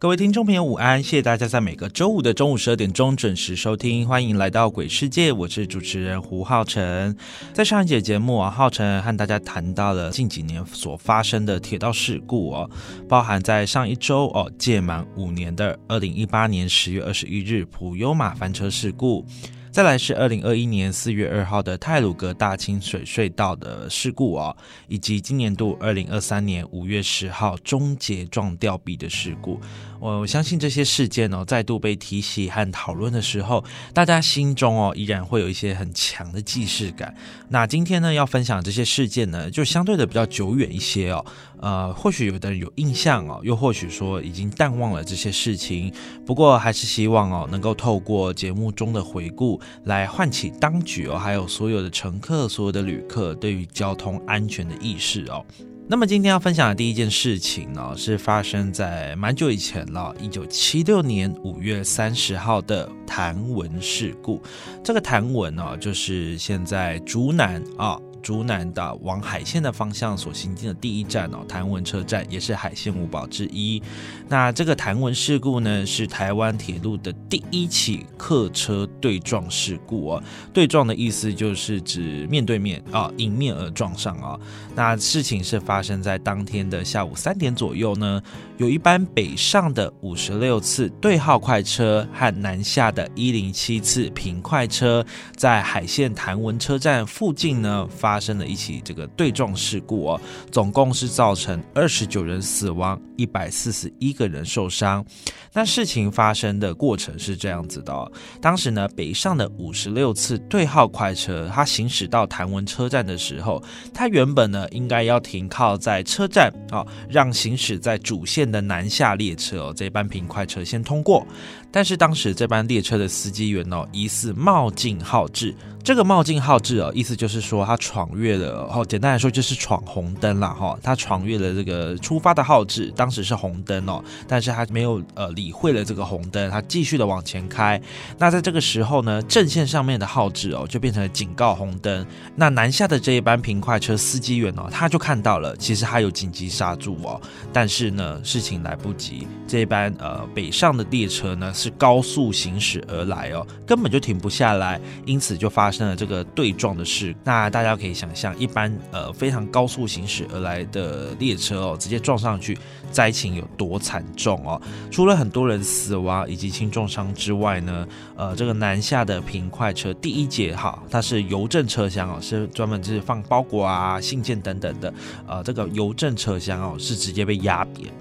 [0.00, 1.02] 各位听众朋友，午安！
[1.02, 7.14] 谢谢大家在每个周五的中午十二点钟准时收听，欢迎来到鬼世界，我是主持人胡浩辰。
[7.52, 12.70] 在上一节节目啊，浩辰和大家谈到了近几年所发生的铁道事故哦，
[13.10, 19.26] 包含在上一周哦届满五年的二零一八年十月二十一日普悠玛翻车事故。
[19.72, 24.56] 再来是二零二一年四月二号的泰鲁格大清水隧道的事故哦，
[24.88, 29.60] 以及今年度二零二三年五月十号终结撞吊臂的事故。
[30.00, 33.62] 我相信这些事件哦再度被提起和讨论的时候，
[33.92, 37.14] 大家心中哦依然会有一些很强的既视感。
[37.50, 41.24] 那今天呢要分享这些事件呢，就相对的比较久远一些哦。
[41.60, 45.92] 呃，或许有的人有印象哦，又或许说已经淡忘了这些事情。
[46.24, 55.44] 不过还是希望哦能够透过节目中的回顾，来唤起当局哦还有所有的乘客、所有的旅客对于交通安全的意识哦。
[55.90, 64.40] 那么今天要分享的第一件事情呢，是发生在蛮久以前了，一九七六年五月三十号的谭文事故。
[64.84, 68.00] 这个谭文呢，就是现在竹南啊。
[68.22, 73.82] 竹南的往海线的方向所行进的第一站哦，潭文车站也是海线五宝之一。
[74.28, 80.22] 那这个潭文事故呢，是台湾铁路的第一起客车对撞事故哦。
[80.52, 84.38] 对撞的意思就是指面对面啊，迎面而撞上啊。
[84.74, 88.22] 那事情是发生在当天的下午三点左右呢，
[88.58, 95.04] 有一班北上的五十六次对号快车和南下的一零七次平快车，
[95.34, 98.09] 在海线潭文车站附近呢发。
[98.10, 105.04] 发生了一起这个对撞事故哦，总共是造成二十九人死亡，一百四十一个人受伤。
[105.52, 108.10] 那事情发生的过程是这样子的哦，
[108.40, 113.62] 当时呢，北上的五十六次对号快车，它行驶到潭文车站的时候，
[113.94, 121.24] 它原本呢应该要停靠在车站啊，让行驶在主线的南下列车哦，这班平快车先通过。
[121.72, 125.54] 但是当时这班列车的司机员哦，疑似冒进号志。
[125.82, 130.78] 这个冒进号志哦，意思就是说他闯越了，哦，简单来说就是闯红灯了哈。
[130.82, 137.80] 他闯越了这个出发的号志，当时是红灯哦，但是他没有呃理会了这个红灯，他继续的往前开。
[138.18, 142.06] 那在这个时候呢，正线上面的号志哦，就变成了警告红灯。
[142.36, 147.18] 那南下的这一班平快车司机员哦，他就看到了，其实他有紧急刹住哦，
[147.54, 155.70] 但是呢，事情来不及，这一班呃北上的列车呢是高速行驶而来哦，根本就停不下来，因此就发。
[155.70, 162.58] 生了这个对撞的事，那大家可以想象，一般呃非常高速行驶而来的列车哦，直接撞上去，
[162.90, 164.60] 灾情有多惨重哦？
[164.90, 174.92] 除了很多人死亡以及轻重伤之外呢，呃，这个南下的平快车第一节哈，它是邮政车厢哦，是专门就是放包裹啊、信件等等的，
[175.28, 177.92] 呃，这个邮政车厢哦，是直接被压扁。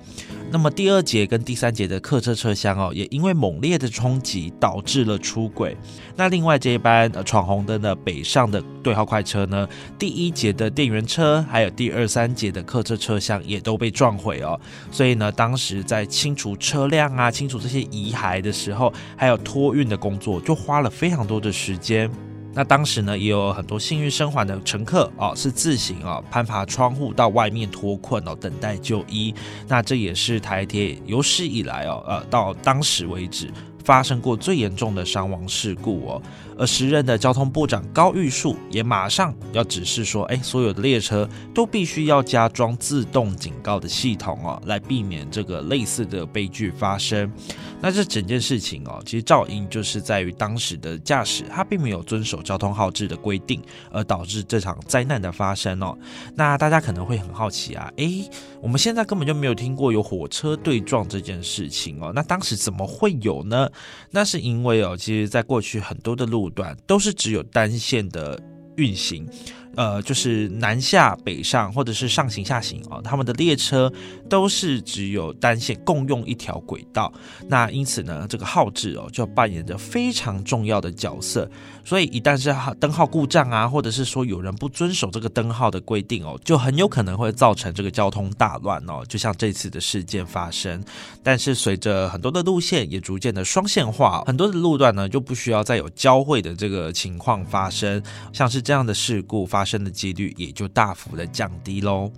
[0.52, 5.78] 那么第二节跟第三节的客车车厢哦，也因为猛烈的冲击导致了出轨。
[6.16, 9.68] 那另外这一班呃闯红灯的北上的对号快车呢，
[10.00, 14.60] 第一节的电源车还有第二三节的客车车厢也都被撞毁哦。
[14.92, 22.10] 所以呢，当时在清除车辆啊、清除这些遗骸的时候，还有托运的工作，就花了非常多的时间。
[22.54, 29.34] 那当时呢，也有很多幸运生还的乘客哦，是自行啊攀爬窗户到外面脱困哦，等待就医。
[29.68, 33.52] 那这也是台铁有史以来哦，呃，到当时为止
[33.84, 36.22] 发生过最严重的伤亡事故哦。
[36.58, 47.32] 而时任的交通部长高玉树也马上要指示说，哎，所有的列车都必须要加装自动警告的系统哦，来避免这个类似的悲剧发生。
[47.82, 53.62] 那这整件事情哦，其实噪音就是在于当时的驾驶他并没有遵守交通号志的规定，
[53.92, 55.98] 而导致这场灾难的发生哦。
[56.36, 58.30] 那大家可能会很好奇啊，诶，
[58.62, 63.70] 我们现在根本就没有听过有火车对撞这件事情哦，那当时怎么会有呢？
[64.12, 68.38] 那是因为哦，其实在过去很多的路段都是只有单线的
[68.76, 69.26] 运行。
[69.76, 73.92] 呃，就是南下北上，或者是上行下行啊，他们的列车
[74.28, 77.12] 都是只有单线共用一条轨道。
[77.48, 81.50] 那因此呢，这个号志哦，就扮演着非常重要的角色。
[81.86, 89.04] 所以一旦是号灯号故障啊，或者是说有人不遵守这个灯号的规定哦，就很有可能会造成这个交通大乱哦。
[89.08, 90.84] 就像这次的事件发生。
[91.24, 98.02] 但是随着很多的路线也逐渐的双线化，很多的路段呢就不需要再有交汇的这个情况发生。
[98.34, 99.59] 像是这样的事故发。
[99.64, 102.12] 生的几率也就大幅的降低喽。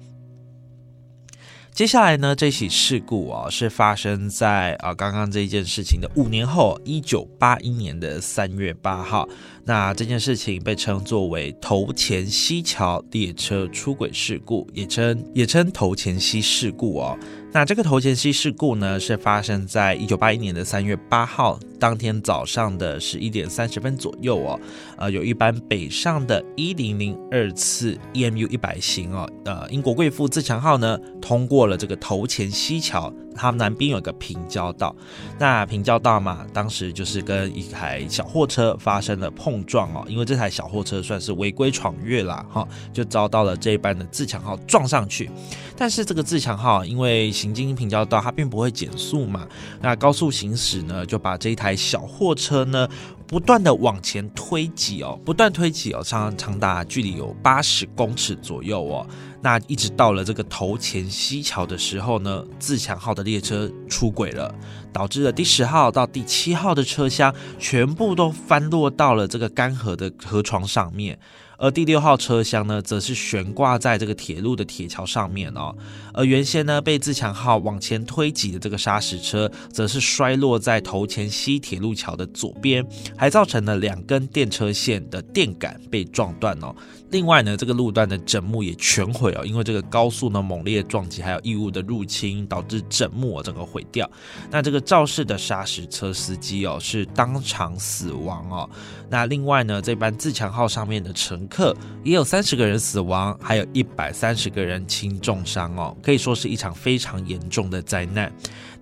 [1.73, 9.27] 接下来呢，这起事故啊是发生在啊刚刚这件事情的五年后，一九八一年的三月八号。
[9.63, 17.17] 那这件事情被称作为头前溪桥列车出轨事故，也称也称头前溪事故哦。
[17.53, 24.57] 那这个头前溪事故呢，是发生在一九八一年的三月八号当天早上的十一点三十分左右哦。
[24.95, 33.13] 呃，有一班北上的一零零二次 EMU 一百型哦，呃，英国贵妇自强号呢，通过了这个头前溪桥。
[33.35, 34.95] 它南边有一个平交道，
[35.39, 45.29] 那平交道嘛，当时就是跟一台小货车发生了碰撞哦，因为这台小货车算是违规闯越啦，哈，就遭到了这一班的自强号撞上去。
[45.75, 49.47] 但是这个自强号因为行经平交道，它并不会减速嘛，
[49.81, 52.87] 那高速行驶呢，就把这一台小货车呢。
[53.27, 59.07] 不断的往前推挤哦，不断推挤哦，长长达距离有八十公尺左右哦。
[59.43, 64.53] 那一直到了这个头前溪桥的时候呢，自强号的列车出轨了，
[64.93, 71.17] 导致了第十号到第七号的车厢全部都翻落到了这个干涸的河床上面。
[71.57, 75.75] 而第六号车厢呢，则是悬挂在这个铁路的铁桥上面哦。
[76.11, 82.83] 而原先呢被自强号往前推挤的这个砂石车，则是摔落在头前溪铁路桥的左边，
[83.15, 86.75] 还造成了两根电车线的电杆被撞断哦。
[87.11, 94.09] 另外呢，这个路段的整木也全毁哦，因为这个高速呢猛烈撞击，还有异物的入侵，导致整木哦整个毁掉。
[94.49, 98.69] 那这个肇事的砂石车司机哦是当场死亡哦。
[99.09, 108.31] 那另外呢，这班自强号上面的乘客也有三十个人死亡，还有一百三十个人轻重伤哦，可以说是一场非常严重的灾难。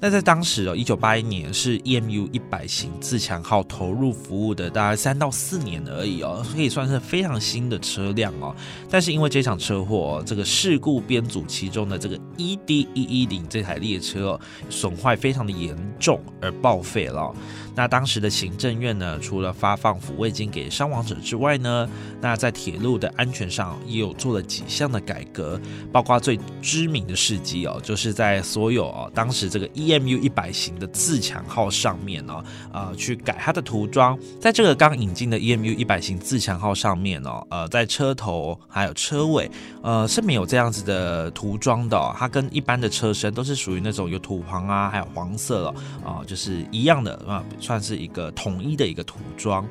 [0.01, 8.55] 那在当时哦，一九八一年是 EMU 一百型自强号投入服务的大概三到四年而已哦，可以算是非常新的车哦。
[8.89, 14.39] 但是因为这场车祸，这个事故编组其中的这个 ED 一一零这台列车
[14.69, 17.33] 损坏非常的严重而报废了。
[17.79, 21.87] 那当时的行政院呢，除了发放抚慰金给伤亡者之外呢，
[22.19, 25.57] 那在铁路的安全上也有做了几项的改革，
[25.89, 32.43] 包括最知名的事迹哦，就是在所有哦当时这个 EMU 一百型的自强号上面呢，
[32.73, 39.49] 呃，去改它的涂装，在这个刚引进的 EMU 一百型自强号上面哦，呃，在车头还有车尾，
[39.81, 45.73] 呃，是没有这样子的涂装的，它跟一般的车身都是属于那种有土黄啊，还有黄色了
[46.03, 47.41] 啊，就是一样的啊。
[47.69, 49.63] 算是一个统一的一个涂装，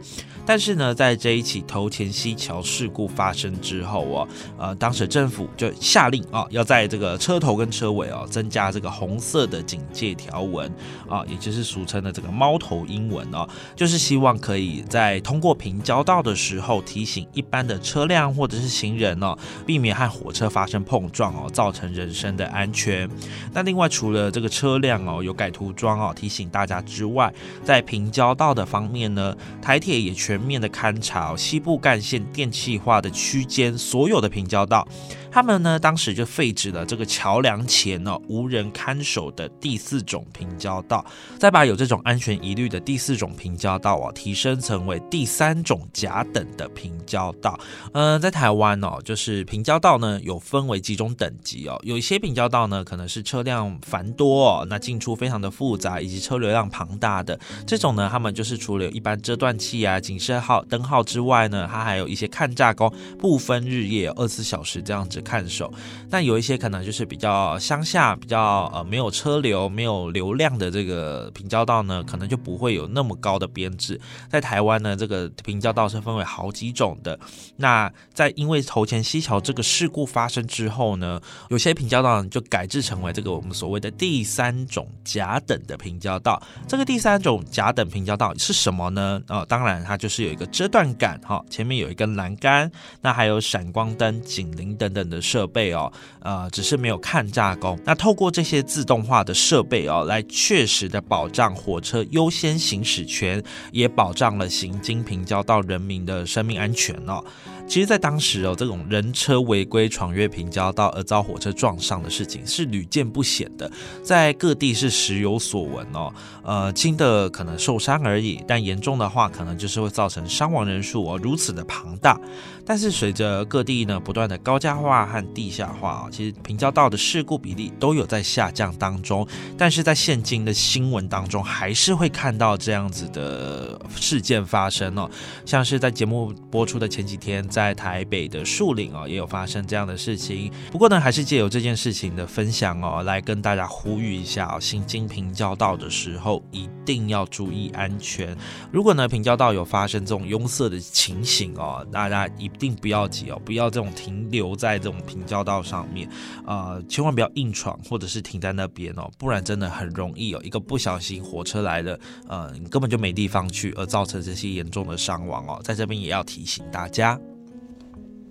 [0.47, 10.73] 但是呢，在这一起头前溪桥事故发生之后哦，呃，当时政府就下令啊，要在这个车头跟车尾哦，增加这个红色的警戒条纹
[11.09, 13.45] 啊，也就是俗称的这个猫头鹰纹哦，
[13.75, 23.11] 就是希望可以在通过平交道的时候提醒一般的车辆或者是行人哦，避免和火车发生碰撞哦，造成人身的安全。
[23.53, 27.35] 那另外除了这个车辆哦有改涂装哦，提醒大家之外，
[27.65, 34.85] 在在平交道的方面呢，台铁也全面的勘察西部干线电气化的区间所有的平交道。
[35.31, 41.05] 他们呢，当时就废止了这个桥梁前呢无人看守的第四种平交道，
[41.39, 47.59] 再把有这种安全疑虑的第四种平交道啊提升成为第三种甲等的平交道。
[47.93, 65.18] 嗯，在台湾哦，就是平交道呢有分为几种等级哦，有一些平交道呢可能是车辆繁多哦，那进出非常的复杂，以及车流量庞大的这种呢，他们就是除了一般遮断器啊、警示号、灯号之外呢，它还有一些看架工，不分日夜二十四小时这样子。
[65.19, 65.73] 者看守。
[66.11, 74.01] 那有一些可能就是比较乡下、比较呃没有车流、没有流量的这个平交道呢，可能就不会有那么高的编制。
[74.31, 77.19] 在台湾呢，这个平交道是分为好几种的。
[77.57, 86.41] 那在因为头前溪桥这个事故发生之后呢，有些平交道就改制成为这个我们所谓的第三种甲等的平交道。
[86.67, 89.21] 这个第三种甲等平交道是什么呢？
[89.29, 92.71] 呃，当然它就是有一个遮断杆哈，前面有一根栏杆，
[93.01, 95.91] 那还有闪光灯、警铃等等的设备哦。
[96.21, 97.79] 呃，只是没有看架工。
[97.85, 107.25] 那透过这些自动化的设备哦，来确实的保障火车优先行驶权，也保障了行经平交道人民的生命安全哦。
[107.69, 113.71] 其实，在当时哦，这种人车违规闯越平交道而遭火车撞上的事情是屡见不鲜的，
[114.03, 116.13] 在各地是时有所闻哦。
[116.43, 122.19] 呃，轻的可能受伤而已，但严重的话，可能就是会造成伤亡人数哦如此的庞大。
[122.65, 129.27] 但是随着各地呢不断的高架化和地下化啊，其实平交道的事故比例都有在下降当中。
[129.59, 135.09] 但是在现今的新闻当中，还是会看到这样子的事件发生哦，
[135.45, 137.47] 像是在节目播出的前几天。
[137.59, 140.49] 在台北的树林哦，也有发生这样的事情。
[140.71, 148.37] 不过呢，还是借由这件事情的分享哦，来跟大家呼吁一下哦，行经平交道的时候一定要注意安全。
[148.71, 156.09] 如果呢平交道有发生这种拥塞的情形哦，大家一定不要急哦，不要这种停留在这种平交道上面
[156.47, 161.99] 啊，千万不要硬闯或者是停在那边哦，不然真的很容易哦，一个不小心火车来了，
[162.29, 167.19] 呃，你根本就没地方去，而造成这些严重的伤亡哦，在这边也要提醒大家。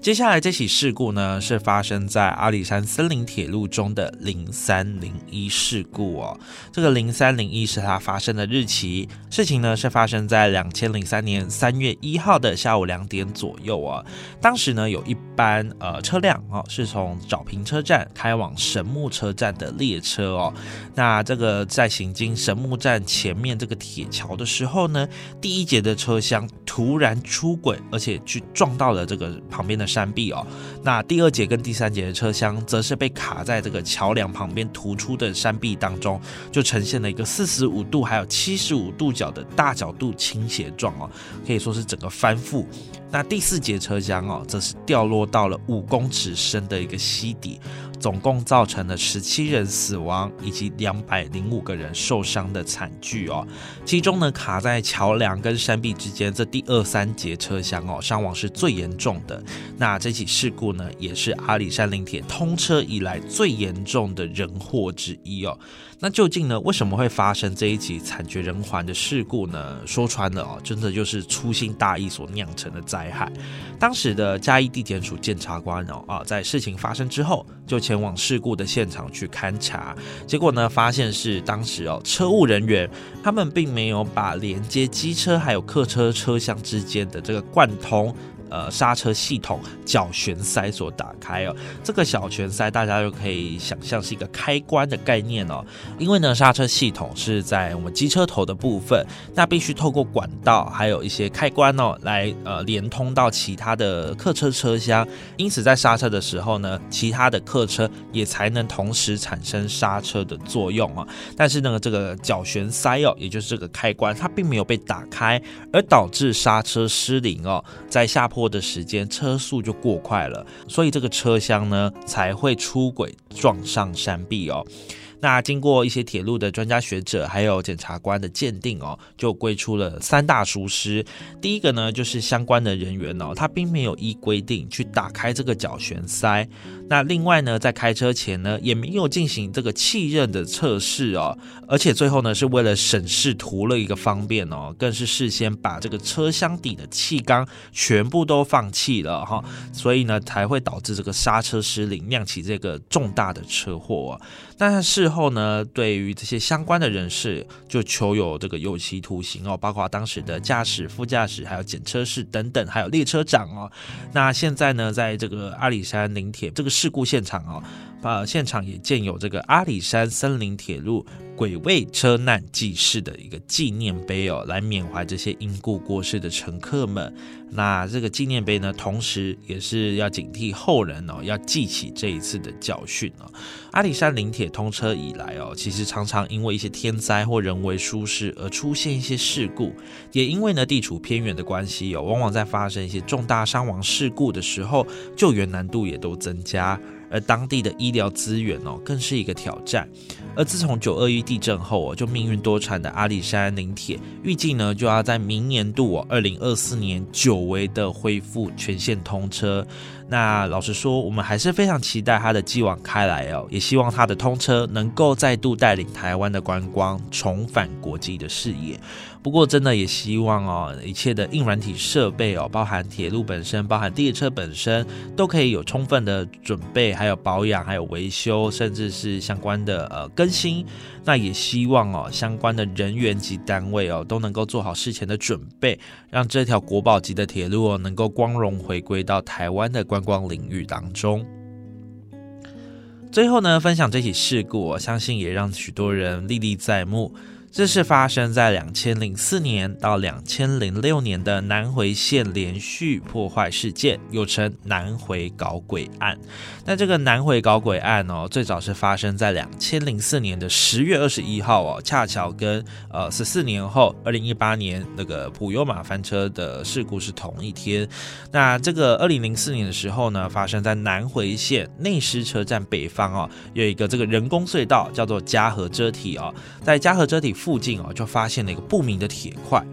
[0.00, 6.40] 接下来这起事故呢，是发生在阿里山森林铁路中的零三零一事故哦。
[6.72, 14.02] 这个零三零一是它发生的日期，事情呢是发生在两千零三年三月一号的下午两点左右啊。
[14.40, 20.54] 当时呢有一班呃车辆哦，是从沼平车站开往神木车站的列车哦。
[20.94, 25.06] 那这个在行经神木站前面这个铁桥的时候呢，
[25.42, 29.89] 第一节的车厢突然出轨，而且去撞到了这个旁边的。
[29.90, 30.46] 山壁哦，
[30.82, 36.20] 那第二节跟第三节的车厢则是被卡在这个桥梁旁边突出的山壁当中，
[36.52, 41.10] 就呈现了一个四十五度还有七十五度角的大角度倾斜状哦，
[41.46, 42.64] 可以说是整个翻覆。
[43.10, 47.58] 那第四节车厢哦，则是掉落到了五公尺深的一个溪底。
[48.00, 53.46] 总共造成了十七人死亡以及两百零五个人受伤的惨剧哦。
[53.84, 59.40] 其中呢，卡在桥梁跟山壁之间这第二三节车厢哦，伤亡是最严重的。
[59.76, 65.56] 那这起事故呢，也是阿里山林铁通车以来最严重的人祸之一哦。
[66.02, 69.78] 那究竟呢，为什么会发生这一起惨绝人寰的事故呢？
[69.84, 73.30] 说穿了哦，真的就是粗心大意所酿成的灾害。
[73.78, 82.88] 当时的嘉义地检署检察官哦啊，在事情发生之后，就前往事故的现场去勘查，结果呢，发现是当时哦，车务人员
[83.20, 88.14] 他们并没有把连接机车还有客车车厢之间的这个贯通。
[88.50, 91.54] 呃，刹车系统脚悬塞所打开哦，
[91.84, 95.64] 这个小旋塞大家就可以想象是一个开关的概念哦。
[95.98, 105.06] 因为呢，刹车系统是在我们机车头的部分，那必须透过管道还有一些开关哦，来呃连通到其他的客车车厢。
[105.36, 111.06] 因此，在刹车的时候呢，其他的客车也才能同时产生刹车的作用啊。
[111.36, 115.40] 但是呢，这个脚悬塞哦，也就是这个开关，它并没有被打开，
[115.72, 118.39] 而导致刹车失灵哦，在下坡。
[118.48, 124.64] 的时间车速就过快了，所以这个车厢呢才会出轨撞上山壁哦。
[125.22, 131.04] 那经过一些铁路的专家学者还有检察官的鉴定哦，就归出了三大疏失。
[131.42, 136.48] 第一个呢，就是相关的人员哦，他并没有依规定去打开这个脚悬塞。
[136.90, 149.40] 那另外呢，在开车前呢，也没有进行这个气刃的测试哦，而且最后呢，是为了省事图了一个方便哦，更是事先把这个车厢底的气缸全部都放弃了哈，
[149.72, 154.26] 所以呢，才会导致这个刹车失灵，酿起这个重大的车祸啊。
[154.58, 163.70] 但事后呢，对于这些相关的人士，就求有这个有期徒刑哦，包括当时的驾驶、副驾驶，还有检车室等等，还有列车长哦。
[164.12, 166.79] 那现在呢，在这个阿里山林铁这个。
[166.80, 167.62] 事故现场啊，
[168.02, 171.04] 呃，现场也建有这个阿里山森林铁路
[171.36, 177.14] 鬼位车难记事的一个纪念碑哦，来缅怀这些因故过世的乘客们。
[177.50, 183.30] 那这个纪念碑呢，同时也是要警惕后人哦，要记起这一次的教训哦。
[183.72, 189.74] 阿里山林铁通车以来哦，其实常常因为一些天灾或人为疏失而出现一些事故，
[190.12, 199.88] 也因为呢地处偏远的关系哦，往往在发生一些重大伤亡事故的时候，救援难度也都增加，而当地的医疗资源哦，更是一个挑战。
[200.36, 209.66] 而自从九二一地震后哦，就命运多舛的阿里山林铁，预计呢就要在明年度哦，二零二四年久违的恢复全线通车。
[210.08, 218.78] 那老实说，我们还是非常期待它的继往开来哦，也希望它的通车能够再度带领台湾的观光重返国际的视野。
[219.22, 224.84] 不过，真的也希望哦，一切的硬软体设备哦，包含铁路本身，包含列车本身，
[225.14, 230.66] 都可以有充分的准备，还有保养，还有维修，甚至是相关的呃更新。
[231.02, 235.78] 那也希望哦，相关的人员及单位哦，都能够做好事前的准备，
[236.10, 241.24] 让这条国宝级的铁路哦，能够光荣回归到台湾的观光领域当中。
[243.10, 247.14] 最后呢，分享这起事故，我相信也让许多人历历在目。
[247.52, 256.16] 这是发生在两千零四年到两千零六年的南回线连续破坏事件，又称南回搞鬼案。
[256.64, 267.86] 那这个南回搞鬼案哦，最早是发生在两千零四年的十月二十一号哦，恰巧跟呃十四年后二零一八年那个普悠马翻车的事故是同一天。
[268.30, 277.34] 那这个二零零四年的时候呢，发生在南回线内狮车站北方哦，有一个这个人工隧道叫做嘉禾遮体哦，在嘉禾遮体。
[277.40, 279.64] 附近哦，就发现了一个不明的铁块。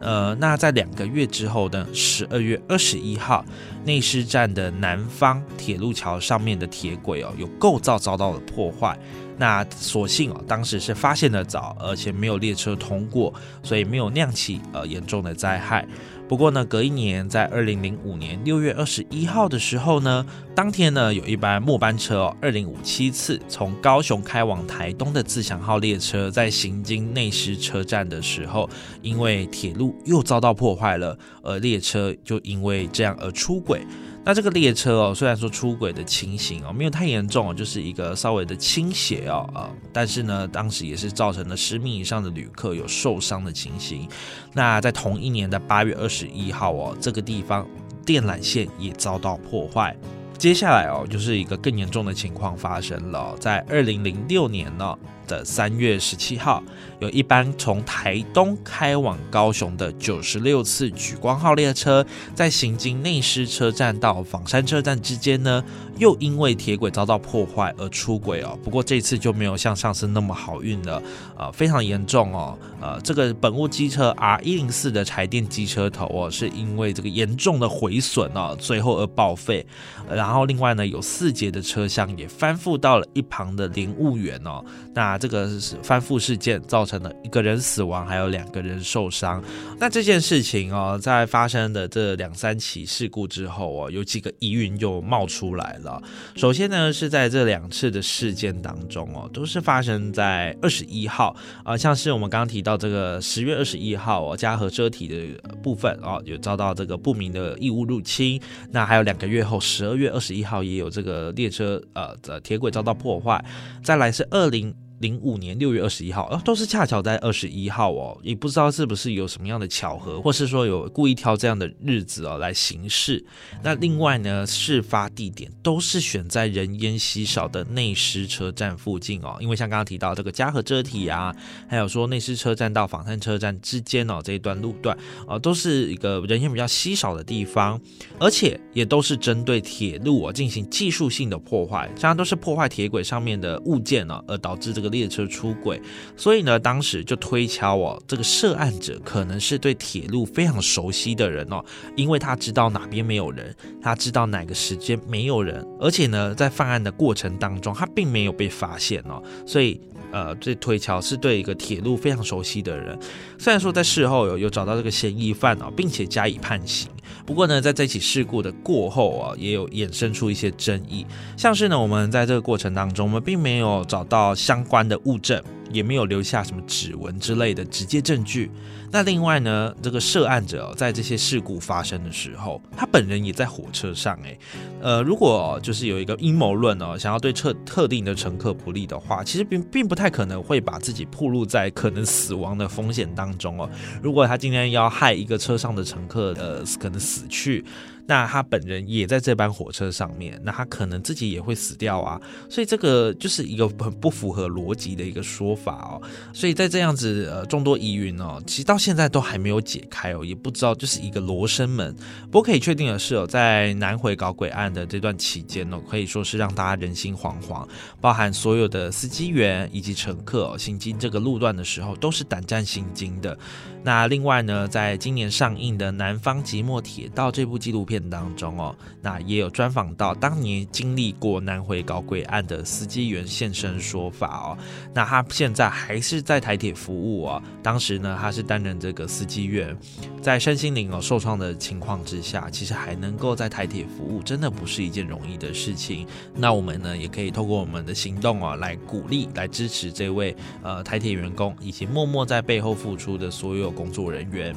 [0.00, 3.44] 呃，那在两个月之后呢，十二月二十一号，
[3.84, 8.96] 内狮站的南方铁路桥上面的铁轨哦，有构造遭到了破坏。
[9.36, 13.34] 那所幸哦，当时是发现的早，而且没有列车通过，
[13.64, 15.84] 所以没有酿起呃严重的灾害。
[16.28, 28.68] 不过呢，隔一年，在二零零五年六月二十一号的时候呢，当天呢，有一班末班车哦，二零五七次从高雄开往台东的自强号列车，在行经内狮车站的时候，
[29.00, 33.80] 因为铁路又遭到破坏了，而列车就因为这样而出轨。
[34.24, 44.06] 那这个列车哦，虽然说出轨的情形哦没有太严重哦，就是一个稍微的倾斜哦啊，但是呢，当时也是造成了十名以上的旅客有受伤的情形。
[44.52, 47.66] 那在同一年的八月二十一号哦，这个地方
[48.04, 49.96] 电缆线也遭到破坏。
[50.36, 54.98] 接下来哦，就是一个更严重的情况发生了，在二零零六年呢。
[55.28, 56.60] 的三月十七号，
[56.98, 62.04] 有一班从台东开往高雄的九十六次莒光号列车，
[62.34, 65.62] 在行经内狮车站到仿山车站之间呢，
[65.98, 68.58] 又因为铁轨遭到破坏而出轨哦。
[68.64, 71.00] 不过这次就没有像上次那么好运了，
[71.36, 72.58] 呃，非常严重哦。
[72.80, 79.66] 呃，这个本物机车 R 一零四的柴电机车头哦，是因为这个严重的毁损哦，最后而报废。
[80.10, 84.64] 然后另外呢，有四节的车厢也翻覆到了一旁的连务员哦。
[84.94, 89.42] 那这个是翻覆事件，造成了一个人死亡，还有两个人受伤。
[89.78, 96.00] 那这件事情哦，在发生的这两三起事故之后哦，有几个疑云就冒出来了。
[96.36, 105.16] 首先呢，是在这两次的事件当中哦，都是发生在二十一号啊，像是我们刚刚提到这个十月二十一号哦，嘉禾车体的
[105.62, 108.40] 部分哦，有遭到这个不明的异物入侵。
[108.70, 113.44] 那还有两个月后，十二月二十一号也有这个列车呃的铁轨遭到破坏。
[113.82, 114.74] 再来是二零。
[115.00, 123.24] 零五年六月二十一号，哦，都是恰巧在二十一号哦，也不知道是不是有什么样的巧合，或是说有故意挑这样的日子哦来行事。
[123.62, 131.32] 那另外呢，事发地点都是选在人烟稀少的内狮车站附近哦，因为像刚刚提到这个嘉禾遮体啊，
[131.68, 137.80] 还有说内狮车站到仿山车站之间哦这一段路段哦，都是一个人烟比较稀少的地方，
[138.18, 144.87] 而且也都是针对铁路哦进行技术性的破坏，这样都是破坏铁轨上面的物件呢，而导致这个。
[144.88, 145.80] 列车出轨，
[146.16, 151.64] 所以呢，当时就推敲哦，这个涉案者可能是对铁路非常熟悉的人哦，
[151.96, 162.98] 因为他知道哪边没有人，他知道哪个时间没有人，而且呢，在犯案的过程当中，他并没有被发现哦，所以呃，这推敲是对一个铁路非常熟悉的人。
[163.38, 166.88] 虽然说在事后有有找到这个嫌疑犯哦，并且加以判刑，
[167.28, 171.04] 不过呢，在这起事故的过后啊，也有衍生出一些争议，
[171.36, 175.38] 像是呢，我们在这个过程当中，我们并没有找到相关的物证。
[175.70, 178.50] 也没有留下什么指纹之类的直接证据。
[178.90, 184.18] 那另外呢，这个涉案者在这些事故发生的时候，他本人也在火车上。
[184.22, 184.38] 诶，
[184.80, 193.68] 呃，如果就是有一个阴谋论哦，想要对特特定的乘客不利的话，其实并并不太可能会把自己暴露在可能死亡的风险当中哦。
[194.02, 197.62] 如果他今天要害一个车上的乘客，呃，可能死去。
[198.08, 202.18] 那他本人也在这班火车上面，那他可能自己也会死掉啊，
[202.48, 206.00] 所以这个就是一个很不符合逻辑的一个说法哦。
[206.32, 211.94] 所以在这样子呃众多疑云哦，其实到现在都还没有解开哦，也不知道就是一个罗生门。
[212.30, 217.68] 不过可以确定的是哦，在南回搞鬼案的这段期间哦，可以说是让大家人心惶惶，
[218.00, 223.38] 包含所有的司机员以及乘客行经这个路段的时候都是胆战心惊的。
[223.84, 234.58] 那另外呢，在今年上映的《南方即墨铁道》这部纪录片当中哦，那也有专访到当年经历过南回搞鬼案的司机员现身说法哦。
[234.92, 237.42] 那他现在还是在台铁服务哦。
[237.62, 239.74] 当时呢，他是担任这个司机员，
[240.20, 246.06] 在身心灵哦受创的情况之下，其实还能够在台铁服务，真的不是一件容易的事情。
[246.34, 253.68] 那我们呢，也可以透过我们的行动哦，来鼓励、来支持这位呃台铁员工，以及默默在背后付出的所有。
[253.78, 254.56] 工作人员，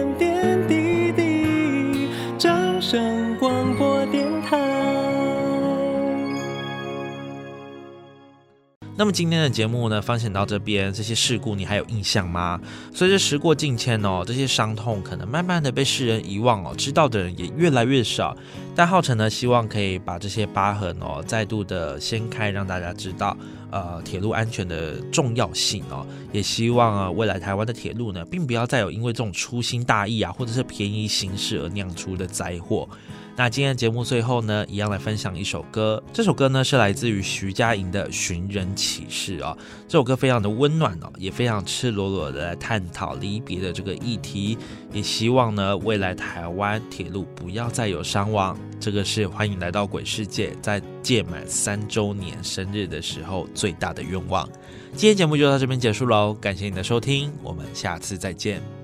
[9.01, 12.61] 那么今天的节目呢，分享到这边，这些事故你还有印象吗？
[12.93, 18.37] 随着时过境迁哦，这些伤痛可能慢慢的被世人遗忘哦，知道的人也越来越少。
[18.75, 23.35] 但浩辰呢，希望可以把这些疤痕哦，再度的掀开，让大家知道，
[23.71, 26.05] 呃，铁路安全的重要性哦。
[26.31, 32.87] 也希望啊，未来台湾的铁路呢，并不要再有因为这种粗心大意啊，或者是便宜行事而酿出的灾祸。
[33.35, 36.01] 那今天节目最后呢，一样来分享一首歌。
[36.13, 39.57] 这首歌呢是来自于徐佳莹的《寻人启事》啊。
[39.87, 44.57] 这首歌非常的温暖哦，也非常赤裸裸的来探讨离别的这个议题。
[44.91, 48.57] 也希望呢，未来台湾铁路不要再有伤亡。
[48.79, 54.47] 这个是欢迎来到鬼世界，在届满三周年生日的时候最大的愿望。
[54.93, 58.80] 今天节目就到这边结束喽，感谢你的收听，我们下次再见。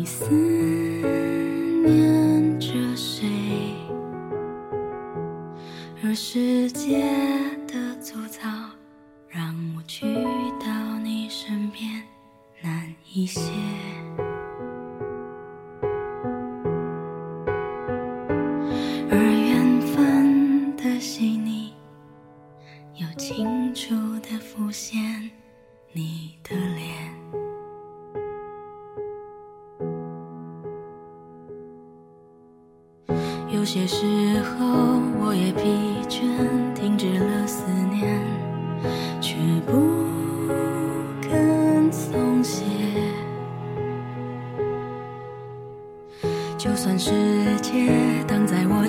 [0.00, 0.24] 你思
[1.84, 3.28] 念着谁？
[6.02, 7.39] 而时间。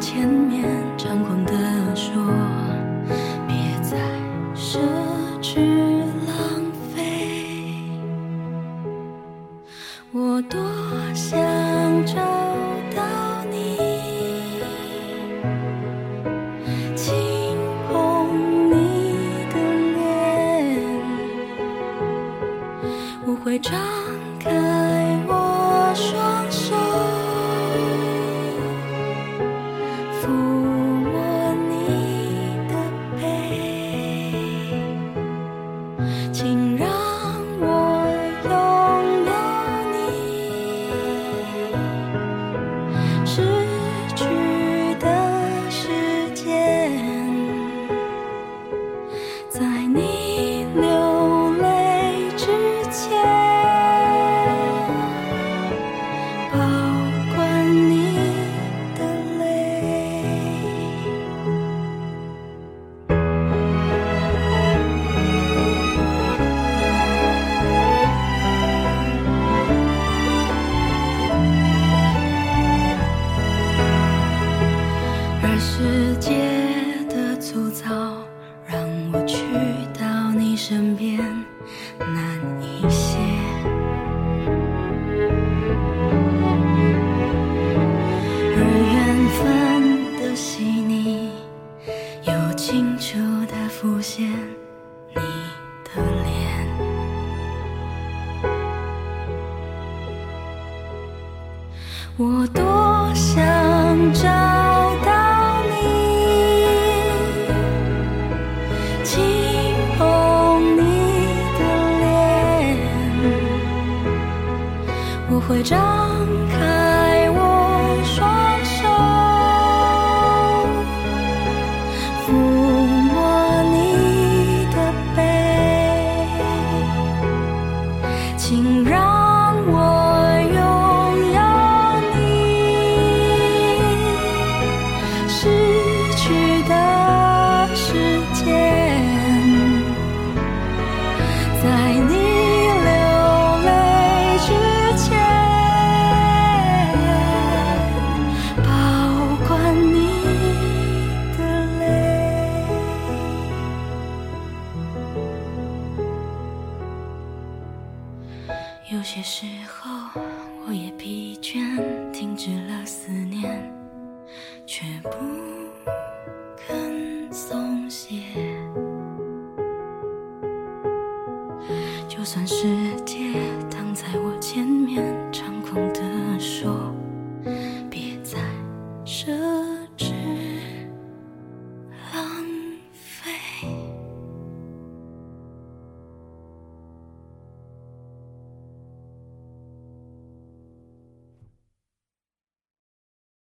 [0.01, 0.65] 前面，
[0.97, 1.50] 猖狂的
[102.21, 102.60] 我